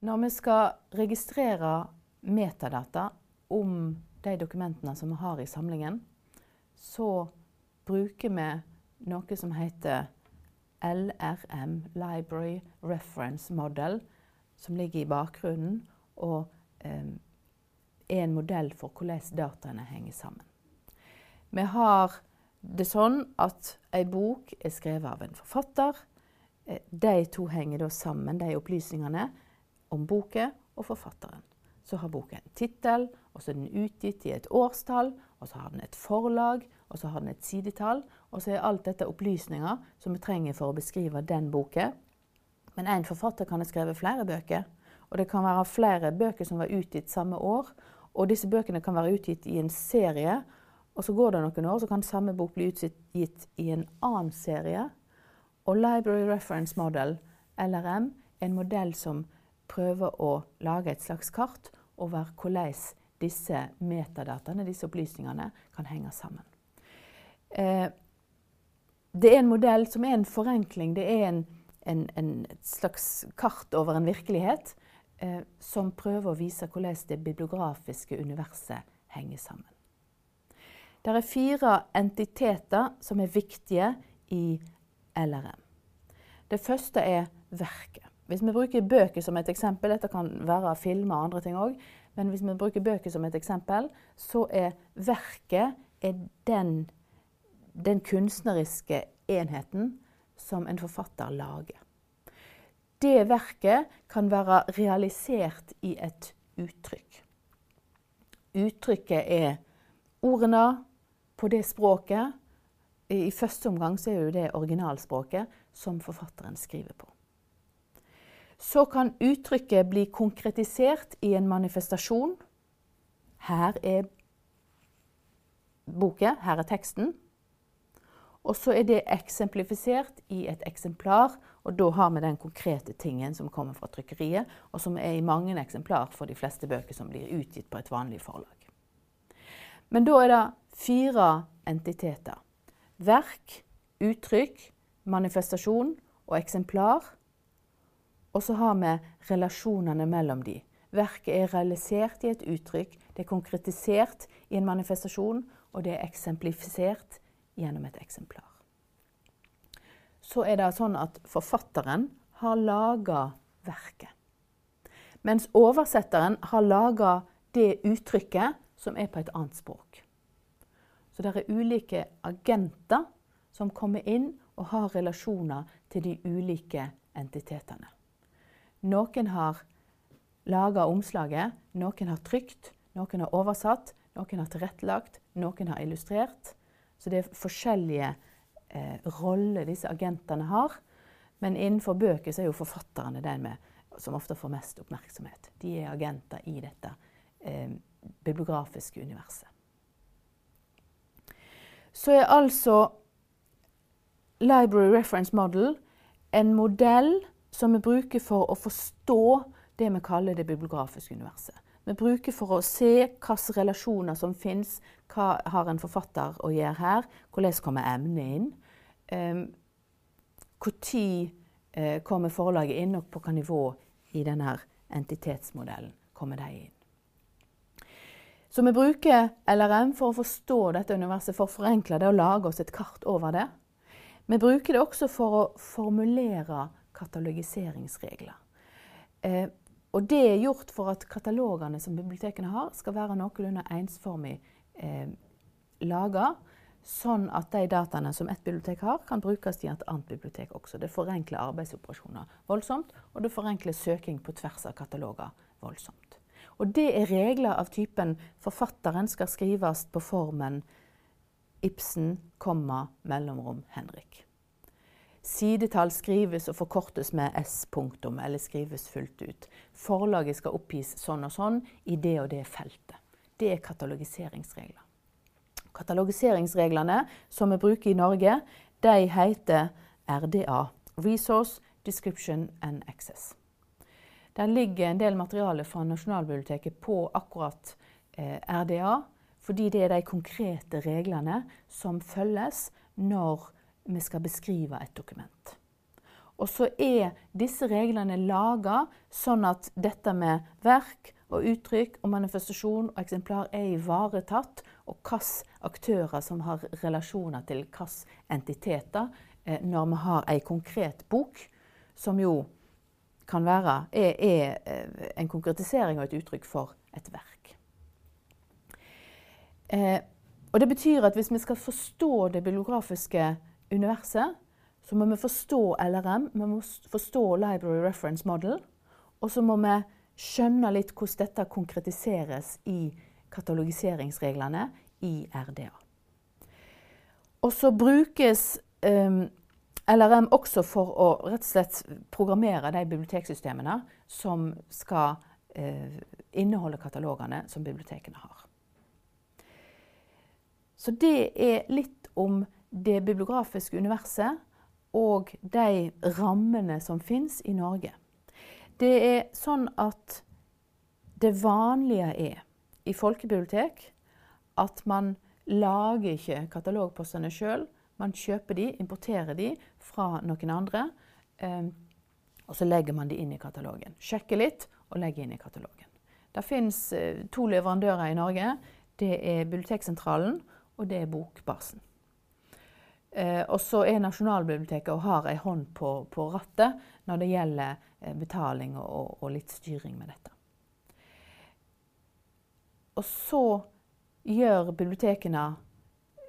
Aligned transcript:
Når 0.00 0.16
vi 0.16 0.28
skal 0.30 0.76
registrere 0.94 1.88
metadata 2.20 3.08
om 3.50 3.96
de 4.22 4.36
dokumentene 4.38 4.92
som 4.96 5.10
vi 5.10 5.16
har 5.18 5.40
i 5.40 5.46
samlingen, 5.46 6.04
så 6.74 7.26
bruker 7.86 8.30
vi 8.30 8.44
noe 9.10 9.38
som 9.40 9.56
heter 9.56 10.06
LRM, 10.86 11.88
Library 11.98 12.60
Reference 12.80 13.50
Model, 13.54 13.98
som 14.56 14.76
ligger 14.78 15.00
i 15.00 15.08
bakgrunnen 15.10 15.80
og 16.14 16.46
eh, 16.78 17.10
er 18.06 18.22
en 18.22 18.38
modell 18.38 18.70
for 18.78 18.94
hvordan 18.94 19.34
dataene 19.34 19.88
henger 19.90 20.14
sammen. 20.14 20.46
Vi 21.50 21.66
har 21.74 22.20
det 22.62 22.86
sånn 22.86 23.24
at 23.34 23.74
ei 23.90 24.04
bok 24.06 24.54
er 24.60 24.70
skrevet 24.70 25.10
av 25.10 25.26
en 25.26 25.34
forfatter. 25.34 25.98
Eh, 26.70 26.86
de 26.90 27.26
to 27.34 27.50
henger 27.50 27.82
da 27.82 27.90
sammen, 27.90 28.38
de 28.38 28.54
opplysningene 28.54 29.26
om 29.94 30.06
boka 30.06 30.50
og 30.76 30.86
forfatteren. 30.86 31.42
Så 31.84 31.96
har 31.96 32.10
boka 32.12 32.36
en 32.36 32.54
tittel, 32.54 33.08
og 33.32 33.42
så 33.42 33.50
er 33.50 33.60
den 33.60 33.84
utgitt 33.84 34.26
i 34.26 34.34
et 34.34 34.48
årstall, 34.50 35.14
og 35.40 35.48
så 35.48 35.62
har 35.62 35.70
den 35.72 35.80
et 35.80 35.96
forlag, 35.96 36.66
og 36.88 36.98
så 36.98 37.08
har 37.08 37.20
den 37.20 37.28
et 37.32 37.44
sidetall. 37.44 38.02
Og 38.30 38.42
så 38.42 38.52
er 38.52 38.64
alt 38.66 38.84
dette 38.84 39.06
opplysninger 39.08 39.78
som 39.98 40.12
vi 40.12 40.20
trenger 40.20 40.56
for 40.56 40.70
å 40.72 40.76
beskrive 40.76 41.22
den 41.24 41.50
boka. 41.50 41.92
Men 42.76 42.86
én 42.86 43.06
forfatter 43.08 43.48
kan 43.48 43.62
ha 43.62 43.66
skrevet 43.68 43.96
flere 43.96 44.26
bøker. 44.28 44.66
Og 45.10 45.18
det 45.18 45.28
kan 45.30 45.44
være 45.44 45.64
flere 45.64 46.12
bøker 46.12 46.44
som 46.44 46.60
var 46.60 46.72
utgitt 46.72 47.10
samme 47.10 47.36
år. 47.36 47.70
Og 48.14 48.28
disse 48.28 48.48
bøkene 48.50 48.82
kan 48.84 48.96
være 48.96 49.14
utgitt 49.16 49.46
i 49.46 49.58
en 49.58 49.70
serie. 49.72 50.42
Og 50.94 51.04
så 51.04 51.14
går 51.14 51.30
det 51.32 51.42
noen 51.44 51.70
år, 51.70 51.78
så 51.78 51.86
kan 51.86 52.02
samme 52.02 52.34
bok 52.36 52.54
bli 52.54 52.68
utgitt 52.72 53.48
i 53.56 53.70
en 53.70 53.86
annen 54.02 54.32
serie. 54.34 54.88
Og 55.64 55.76
Library 55.76 56.26
Reference 56.28 56.74
Model, 56.76 57.18
LRM, 57.58 58.12
er 58.40 58.46
en 58.46 58.56
modell 58.56 58.94
som 58.94 59.26
prøver 59.68 60.14
å 60.22 60.32
lage 60.64 60.92
et 60.92 61.04
slags 61.04 61.30
kart 61.34 61.70
over 61.98 62.30
hvordan 62.38 62.74
disse 63.18 63.62
metadataene, 63.82 64.66
disse 64.66 64.86
opplysningene, 64.86 65.50
kan 65.74 65.88
henge 65.90 66.12
sammen. 66.14 66.44
Eh, 67.50 67.88
det 69.12 69.32
er 69.32 69.40
en 69.42 69.50
modell 69.50 69.86
som 69.90 70.04
er 70.04 70.14
en 70.14 70.28
forenkling. 70.28 70.94
Det 70.94 71.06
er 71.08 71.24
en, 71.30 71.40
en, 71.88 72.04
en 72.16 72.34
slags 72.62 73.26
kart 73.40 73.74
over 73.74 73.98
en 73.98 74.06
virkelighet 74.06 74.74
eh, 75.24 75.40
som 75.60 75.90
prøver 75.96 76.30
å 76.30 76.38
vise 76.38 76.68
hvordan 76.70 77.02
det 77.08 77.18
bibliografiske 77.24 78.20
universet 78.20 78.86
henger 79.16 79.42
sammen. 79.42 79.72
Det 81.02 81.14
er 81.14 81.24
fire 81.24 81.74
entiteter 81.96 82.92
som 83.00 83.20
er 83.22 83.32
viktige 83.32 83.94
i 84.34 84.58
LRM. 85.16 85.62
Det 86.50 86.60
første 86.60 87.00
er 87.00 87.28
verket. 87.50 88.07
Hvis 88.28 88.42
vi 88.44 88.52
bruker 88.52 88.84
bøker 88.84 89.24
som 89.24 89.38
et 89.40 89.48
eksempel, 89.48 89.94
dette 89.94 90.10
kan 90.12 90.28
være 90.46 90.74
filmer 90.76 91.16
og 91.16 91.28
andre 91.28 91.40
ting 91.40 91.56
òg, 91.56 91.78
men 92.18 92.28
hvis 92.28 92.44
vi 92.44 92.56
bruker 92.60 92.84
bøker 92.84 93.10
som 93.10 93.24
et 93.24 93.36
eksempel, 93.38 93.88
så 94.20 94.44
er 94.52 94.76
verket 94.94 95.78
er 96.04 96.18
den, 96.46 96.90
den 97.72 98.02
kunstneriske 98.04 99.02
enheten 99.32 99.94
som 100.36 100.68
en 100.68 100.78
forfatter 100.78 101.32
lager. 101.32 101.80
Det 103.02 103.28
verket 103.30 103.88
kan 104.10 104.28
være 104.30 104.60
realisert 104.76 105.72
i 105.82 105.96
et 105.96 106.32
uttrykk. 106.58 107.22
Uttrykket 108.58 109.24
er 109.24 109.56
ordene 110.22 110.84
på 111.38 111.48
det 111.48 111.64
språket. 111.64 112.34
I 113.08 113.30
første 113.30 113.70
omgang 113.70 113.96
er 114.08 114.32
det 114.34 114.50
originalspråket 114.52 115.46
som 115.72 116.00
forfatteren 116.00 116.58
skriver 116.60 116.92
på 116.98 117.08
så 118.68 118.84
kan 118.86 119.14
uttrykket 119.20 119.86
bli 119.88 120.06
konkretisert 120.12 121.14
i 121.24 121.32
en 121.34 121.48
manifestasjon. 121.48 122.34
Her 123.48 123.78
er 123.82 124.04
boka, 125.88 126.34
her 126.44 126.60
er 126.60 126.68
teksten. 126.68 127.14
Og 128.44 128.56
så 128.56 128.74
er 128.76 128.84
det 128.88 129.00
eksemplifisert 129.08 130.20
i 130.32 130.44
et 130.52 130.60
eksemplar, 130.68 131.38
og 131.64 131.78
da 131.80 131.88
har 131.96 132.12
vi 132.12 132.24
den 132.24 132.36
konkrete 132.36 132.92
tingen 132.92 133.34
som 133.34 133.48
kommer 133.52 133.76
fra 133.76 133.88
trykkeriet, 133.92 134.48
og 134.72 134.80
som 134.84 134.98
er 135.00 135.16
i 135.16 135.24
mange 135.24 135.56
eksemplar 135.60 136.12
for 136.12 136.28
de 136.28 136.36
fleste 136.36 136.68
bøker 136.68 136.96
som 136.96 137.08
blir 137.08 137.28
utgitt 137.40 137.70
på 137.70 137.80
et 137.80 137.90
vanlig 137.92 138.20
forlag. 138.20 138.68
Men 139.88 140.04
da 140.04 140.20
er 140.24 140.32
det 140.34 140.44
fire 140.76 141.28
entiteter. 141.68 142.36
Verk, 143.00 143.62
uttrykk, 144.04 144.60
manifestasjon 145.08 145.96
og 146.28 146.36
eksemplar 146.36 147.14
og 148.38 148.42
så 148.46 148.54
har 148.54 148.76
vi 148.78 148.92
relasjonene 149.32 150.06
mellom 150.06 150.44
de. 150.46 150.60
Verket 150.94 151.34
er 151.34 151.50
realisert 151.50 152.22
i 152.22 152.30
et 152.30 152.44
uttrykk, 152.46 152.92
det 153.16 153.24
er 153.24 153.28
konkretisert 153.28 154.28
i 154.48 154.60
en 154.60 154.68
manifestasjon, 154.68 155.42
og 155.74 155.84
det 155.84 155.96
er 155.96 156.04
eksemplifisert 156.06 157.18
gjennom 157.58 157.88
et 157.88 157.98
eksemplar. 157.98 158.46
Så 160.22 160.46
er 160.46 160.60
det 160.60 160.70
sånn 160.76 160.94
at 160.96 161.18
forfatteren 161.26 162.06
har 162.44 162.62
laga 162.62 163.24
verket. 163.66 164.14
Mens 165.26 165.50
oversetteren 165.58 166.38
har 166.52 166.62
laga 166.62 167.18
det 167.58 167.82
uttrykket 167.82 168.62
som 168.78 168.94
er 168.94 169.10
på 169.10 169.24
et 169.24 169.34
annet 169.34 169.58
språk. 169.58 170.04
Så 171.10 171.26
det 171.26 171.34
er 171.34 171.50
ulike 171.50 172.06
agenter 172.22 173.08
som 173.50 173.74
kommer 173.74 174.06
inn 174.06 174.36
og 174.54 174.70
har 174.70 174.92
relasjoner 174.94 175.66
til 175.90 176.06
de 176.06 176.18
ulike 176.22 176.92
entitetene. 177.18 177.97
Noen 178.86 179.30
har 179.34 179.62
laga 180.48 180.86
omslaget, 180.86 181.54
noen 181.72 182.10
har 182.12 182.20
trykt, 182.24 182.72
noen 182.94 183.24
har 183.24 183.34
oversatt, 183.34 183.94
noen 184.16 184.42
har 184.42 184.50
tilrettelagt, 184.52 185.20
noen 185.38 185.72
har 185.72 185.82
illustrert. 185.82 186.54
Så 186.98 187.10
det 187.10 187.22
er 187.22 187.32
forskjellige 187.34 188.12
eh, 188.74 189.10
roller 189.20 189.66
disse 189.68 189.90
agentene 189.90 190.48
har. 190.50 190.78
Men 191.38 191.56
innenfor 191.56 191.94
bøker 191.98 192.34
så 192.34 192.42
er 192.42 192.48
jo 192.48 192.56
forfatterne 192.56 193.22
den 193.22 193.44
med, 193.46 193.68
som 193.98 194.16
ofte 194.18 194.34
får 194.38 194.54
mest 194.54 194.80
oppmerksomhet. 194.82 195.52
De 195.62 195.76
er 195.82 195.92
agenter 195.92 196.42
i 196.50 196.58
dette 196.62 196.90
eh, 197.46 197.70
bibliografiske 198.26 199.02
universet. 199.02 199.48
Så 201.92 202.14
er 202.14 202.30
altså 202.30 202.88
Library 204.40 204.92
Reference 204.94 205.34
Model 205.34 205.74
en 206.32 206.54
modell 206.54 207.16
som 207.50 207.72
vi 207.72 207.80
bruker 207.82 208.22
for 208.22 208.50
å 208.50 208.56
forstå 208.58 209.22
det 209.78 209.88
vi 209.94 210.00
kaller 210.04 210.34
det 210.34 210.46
bibliografiske 210.46 211.14
universet. 211.14 211.56
Vi 211.88 211.94
bruker 211.96 212.34
for 212.36 212.58
å 212.58 212.64
se 212.64 212.92
hvilke 213.06 213.54
relasjoner 213.56 214.16
som 214.18 214.34
fins, 214.36 214.78
hva 215.08 215.38
har 215.48 215.70
en 215.70 215.80
forfatter 215.80 216.36
å 216.44 216.50
gjøre 216.52 216.76
her, 216.82 217.06
hvordan 217.32 217.60
kommer 217.64 217.86
emnet 217.88 218.34
inn. 218.36 218.48
Når 219.08 220.74
um, 220.74 221.30
uh, 221.78 222.00
kommer 222.04 222.34
forlaget 222.34 222.82
inn, 222.82 222.98
og 222.98 223.06
på 223.08 223.22
hvilket 223.22 223.38
nivå 223.40 223.62
i 224.12 224.24
denne 224.26 224.58
entitetsmodellen 224.92 225.94
kommer 226.12 226.36
de 226.36 226.50
inn. 226.66 226.74
Så 228.48 228.64
vi 228.64 228.72
bruker 228.72 229.28
LRM 229.48 229.94
for 229.96 230.10
å 230.10 230.18
forstå 230.18 230.60
dette 230.76 230.96
universet, 230.96 231.36
for 231.36 231.48
å 231.48 231.56
forenkle 231.56 232.00
det 232.00 232.08
og 232.08 232.16
lage 232.18 232.48
oss 232.50 232.60
et 232.60 232.72
kart 232.72 233.04
over 233.08 233.32
det. 233.32 233.46
Vi 234.28 234.38
bruker 234.40 234.74
det 234.74 234.80
også 234.82 235.08
for 235.08 235.36
å 235.38 235.42
formulere 235.56 236.66
katalogiseringsregler. 236.98 238.36
Eh, 239.22 239.48
og 239.96 240.04
det 240.10 240.20
er 240.20 240.42
gjort 240.42 240.70
for 240.74 240.92
at 240.92 241.06
katalogene 241.08 241.80
som 241.80 241.96
bibliotekene 241.96 242.50
har, 242.52 242.70
skal 242.76 242.94
være 242.96 243.16
noenlunde 243.16 243.64
ensformig 243.72 244.36
eh, 244.76 245.08
laga. 245.88 246.34
Sånn 246.88 247.26
at 247.34 247.50
de 247.52 247.66
dataene 247.68 248.12
som 248.16 248.30
ett 248.32 248.44
bibliotek 248.44 248.84
har, 248.86 249.00
kan 249.08 249.20
brukes 249.20 249.58
i 249.64 249.68
et 249.68 249.82
annet 249.90 250.08
bibliotek 250.08 250.54
også. 250.56 250.78
Det 250.80 250.92
forenkler 250.92 251.42
arbeidsoperasjoner 251.50 252.28
voldsomt, 252.48 252.94
og 253.12 253.24
det 253.24 253.32
forenkler 253.34 253.76
søking 253.76 254.20
på 254.24 254.32
tvers 254.38 254.64
av 254.68 254.76
kataloger 254.78 255.34
voldsomt. 255.64 256.16
Og 256.58 256.72
det 256.74 256.88
er 256.96 257.10
regler 257.10 257.54
av 257.54 257.70
typen 257.74 258.16
forfatteren 258.44 259.10
skal 259.10 259.30
skrives 259.30 259.84
på 259.92 260.02
formen 260.02 260.62
Ibsen, 261.62 262.16
komma, 262.38 262.86
mellomrom, 263.02 263.64
Henrik. 263.74 264.27
Sidetall 265.28 265.90
skrives 265.92 266.48
og 266.48 266.56
forkortes 266.56 267.10
med 267.12 267.34
S-punktum, 267.42 268.16
eller 268.24 268.40
skrives 268.40 268.86
fullt 268.88 269.22
ut. 269.22 269.48
Forlaget 269.76 270.38
skal 270.38 270.56
oppgis 270.56 270.94
sånn 270.96 271.26
og 271.26 271.34
sånn 271.34 271.58
i 271.84 271.98
det 272.00 272.14
og 272.22 272.30
det 272.32 272.46
feltet. 272.48 272.96
Det 273.38 273.50
er 273.52 273.60
katalogiseringsregler. 273.62 274.80
Katalogiseringsreglene 275.76 277.02
som 277.30 277.52
vi 277.52 277.58
bruker 277.60 277.92
i 277.92 277.98
Norge, 277.98 278.38
de 278.82 278.94
heter 279.12 279.68
RDA. 280.08 280.62
Resource, 280.96 281.60
Description 281.84 282.48
and 282.64 282.82
Access. 282.88 283.34
Der 284.34 284.48
ligger 284.48 284.88
en 284.88 284.98
del 284.98 285.16
materiale 285.16 285.64
fra 285.64 285.84
Nasjonalbiblioteket 285.84 286.80
på 286.80 287.10
akkurat 287.14 287.76
eh, 288.12 288.40
RDA, 288.48 289.02
fordi 289.44 289.68
det 289.70 289.84
er 289.84 289.92
de 289.92 290.02
konkrete 290.02 290.80
reglene 290.88 291.42
som 291.68 292.00
følges 292.00 292.70
når 292.96 293.52
vi 293.88 294.00
skal 294.04 294.22
beskrive 294.24 294.78
et 294.82 294.94
dokument. 294.96 295.54
Og 296.38 296.48
så 296.48 296.68
er 296.78 297.16
disse 297.34 297.66
reglene 297.66 298.18
laga 298.28 298.84
sånn 299.10 299.46
at 299.48 299.72
dette 299.74 300.12
med 300.14 300.46
verk 300.62 301.14
og 301.28 301.44
uttrykk 301.44 301.98
og 302.02 302.12
manifestasjon 302.12 302.90
og 302.92 303.00
eksemplar 303.02 303.48
er 303.52 303.72
ivaretatt, 303.74 304.62
og 304.88 305.00
hvilke 305.02 305.42
aktører 305.66 306.22
som 306.24 306.44
har 306.46 306.62
relasjoner 306.82 307.42
til 307.48 307.64
hvilke 307.66 307.88
entiteter, 308.32 309.10
eh, 309.44 309.60
når 309.60 309.90
vi 309.90 309.98
har 310.04 310.28
ei 310.30 310.38
konkret 310.40 311.04
bok, 311.10 311.42
som 311.94 312.20
jo 312.22 312.46
kan 313.28 313.44
være 313.44 313.74
er, 313.92 314.14
er 314.18 314.58
eh, 314.64 315.10
en 315.16 315.28
konkretisering 315.28 315.98
og 315.98 316.06
et 316.06 316.22
uttrykk 316.22 316.46
for 316.48 316.72
et 316.96 317.10
verk. 317.12 317.56
Eh, 319.68 320.00
og 320.52 320.60
det 320.60 320.68
betyr 320.68 321.04
at 321.04 321.14
hvis 321.14 321.32
vi 321.32 321.38
skal 321.38 321.56
forstå 321.56 322.28
det 322.32 322.44
bibliografiske 322.44 323.36
universet, 323.70 324.34
så 324.88 324.96
må 324.96 325.04
vi 325.10 325.16
forstå 325.20 325.76
LRM, 325.84 326.30
vi 326.32 326.46
må 326.46 326.60
forstå 326.90 327.22
Library 327.36 327.82
Reference 327.84 328.28
Model. 328.28 328.56
Og 329.20 329.30
så 329.30 329.42
må 329.42 329.58
vi 329.60 329.74
skjønne 330.18 330.70
litt 330.72 330.94
hvordan 330.96 331.26
dette 331.26 331.44
konkretiseres 331.52 332.56
i 332.70 332.88
katalogiseringsreglene 333.34 334.68
i 335.04 335.12
RDA. 335.34 335.70
Og 337.44 337.52
så 337.52 337.70
brukes 337.70 338.58
um, 338.82 339.22
eh, 339.22 339.94
LRM 339.94 340.30
også 340.34 340.64
for 340.66 340.90
å 341.00 341.08
rett 341.28 341.44
og 341.44 341.48
slett 341.48 341.82
programmere 342.12 342.72
de 342.74 342.82
biblioteksystemene 342.88 343.78
som 344.08 344.50
skal 344.72 345.14
uh, 345.56 346.00
inneholde 346.32 346.80
katalogene 346.82 347.44
som 347.48 347.64
bibliotekene 347.64 348.20
har. 348.20 348.42
Så 350.76 350.92
det 350.92 351.30
er 351.34 351.70
litt 351.72 352.10
om 352.16 352.42
det 352.70 353.00
bibliografiske 353.06 353.78
universet 353.78 354.38
og 354.96 355.32
de 355.42 355.90
rammene 356.18 356.78
som 356.80 357.00
fins 357.00 357.40
i 357.44 357.54
Norge. 357.56 357.92
Det 358.78 358.94
er 359.04 359.22
sånn 359.36 359.66
at 359.78 360.22
det 361.18 361.32
vanlige 361.42 362.12
er 362.14 362.44
i 362.88 362.94
folkebibliotek 362.94 363.82
at 364.58 364.84
man 364.86 365.16
lager 365.48 366.14
ikke 366.14 366.44
katalogpostene 366.52 367.30
sjøl. 367.32 367.66
Man 367.98 368.14
kjøper 368.14 368.54
de, 368.54 368.68
importerer 368.78 369.34
de 369.38 369.52
fra 369.82 370.20
noen 370.22 370.52
andre. 370.54 370.88
Um, 371.42 371.72
og 372.48 372.56
så 372.56 372.64
legger 372.64 372.96
man 372.96 373.10
de 373.10 373.18
inn 373.20 373.34
i 373.34 373.40
katalogen. 373.40 373.96
Sjekker 374.00 374.40
litt 374.40 374.68
og 374.88 375.02
legger 375.02 375.24
inn 375.24 375.34
i 375.36 375.40
katalogen. 375.40 375.88
Det 376.32 376.44
fins 376.44 376.92
eh, 376.96 377.24
to 377.32 377.48
leverandører 377.50 378.12
i 378.12 378.16
Norge. 378.16 378.54
Det 378.98 379.18
er 379.18 379.44
Biblioteksentralen 379.48 380.38
og 380.78 380.88
det 380.88 381.02
er 381.02 381.10
Bokbasen. 381.12 381.82
Eh, 383.10 383.42
og 383.48 383.60
så 383.60 383.84
er 383.88 384.02
Nasjonalbiblioteket 384.04 384.90
og 384.92 385.04
har 385.06 385.28
ei 385.30 385.38
hånd 385.40 385.70
på, 385.76 385.92
på, 386.12 386.28
rattet 386.34 386.76
når 387.08 387.22
det 387.22 387.30
gjelder 387.30 387.78
eh, 388.00 388.12
betaling 388.18 388.76
og, 388.76 389.16
og, 389.22 389.30
litt 389.32 389.52
styring 389.52 389.96
med 389.96 390.12
dette. 390.12 390.34
Og 392.98 393.06
så 393.06 393.42
gjør 394.28 394.74
bibliotekene 394.76 395.46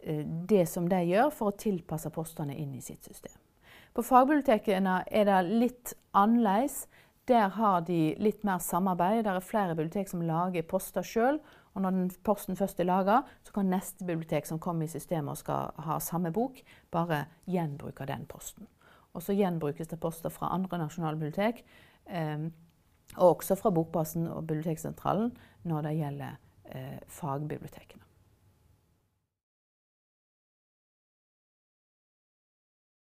eh, 0.05 0.23
det 0.23 0.63
som 0.71 0.87
de 0.87 1.03
gjør 1.09 1.33
for 1.35 1.51
å 1.51 1.59
tilpasse 1.59 2.13
postene 2.15 2.55
inn 2.55 2.71
i 2.77 2.83
sitt 2.85 3.03
system. 3.03 3.35
På 3.93 4.05
fagbibliotekene 4.05 5.01
er 5.11 5.27
det 5.27 5.39
litt 5.49 5.93
annerledes. 6.15 6.85
Der 7.27 7.51
har 7.53 7.81
de 7.85 8.15
litt 8.21 8.45
mer 8.47 8.61
samarbeid. 8.63 9.25
Det 9.25 9.33
er 9.33 9.43
flere 9.43 9.75
bibliotek 9.75 10.07
som 10.09 10.23
lager 10.23 10.63
poster 10.63 11.03
sjøl. 11.05 11.41
Og 11.73 11.83
når 11.83 11.95
den 11.95 12.09
posten 12.25 12.57
først 12.57 12.79
er 12.79 12.89
laga, 12.89 13.21
så 13.45 13.53
kan 13.53 13.69
neste 13.69 14.05
bibliotek 14.05 14.47
som 14.49 14.59
kommer 14.59 14.87
i 14.87 14.91
systemet 14.91 15.35
og 15.35 15.41
skal 15.41 15.85
ha 15.85 15.99
samme 16.03 16.31
bok, 16.33 16.59
bare 16.91 17.25
gjenbruke 17.47 18.07
den 18.09 18.25
posten. 18.29 18.67
Og 19.13 19.23
så 19.25 19.33
gjenbrukes 19.37 19.89
det 19.89 19.99
poster 20.01 20.33
fra 20.33 20.51
andre 20.53 20.81
nasjonale 20.81 21.17
bibliotek, 21.17 21.63
eh, 22.09 22.49
og 23.17 23.39
også 23.39 23.57
fra 23.57 23.71
Bokbasen 23.73 24.27
og 24.27 24.45
Biblioteksentralen 24.47 25.31
når 25.69 25.87
det 25.87 25.95
gjelder 25.97 26.37
eh, 26.65 26.99
fagbibliotekene. 27.07 28.08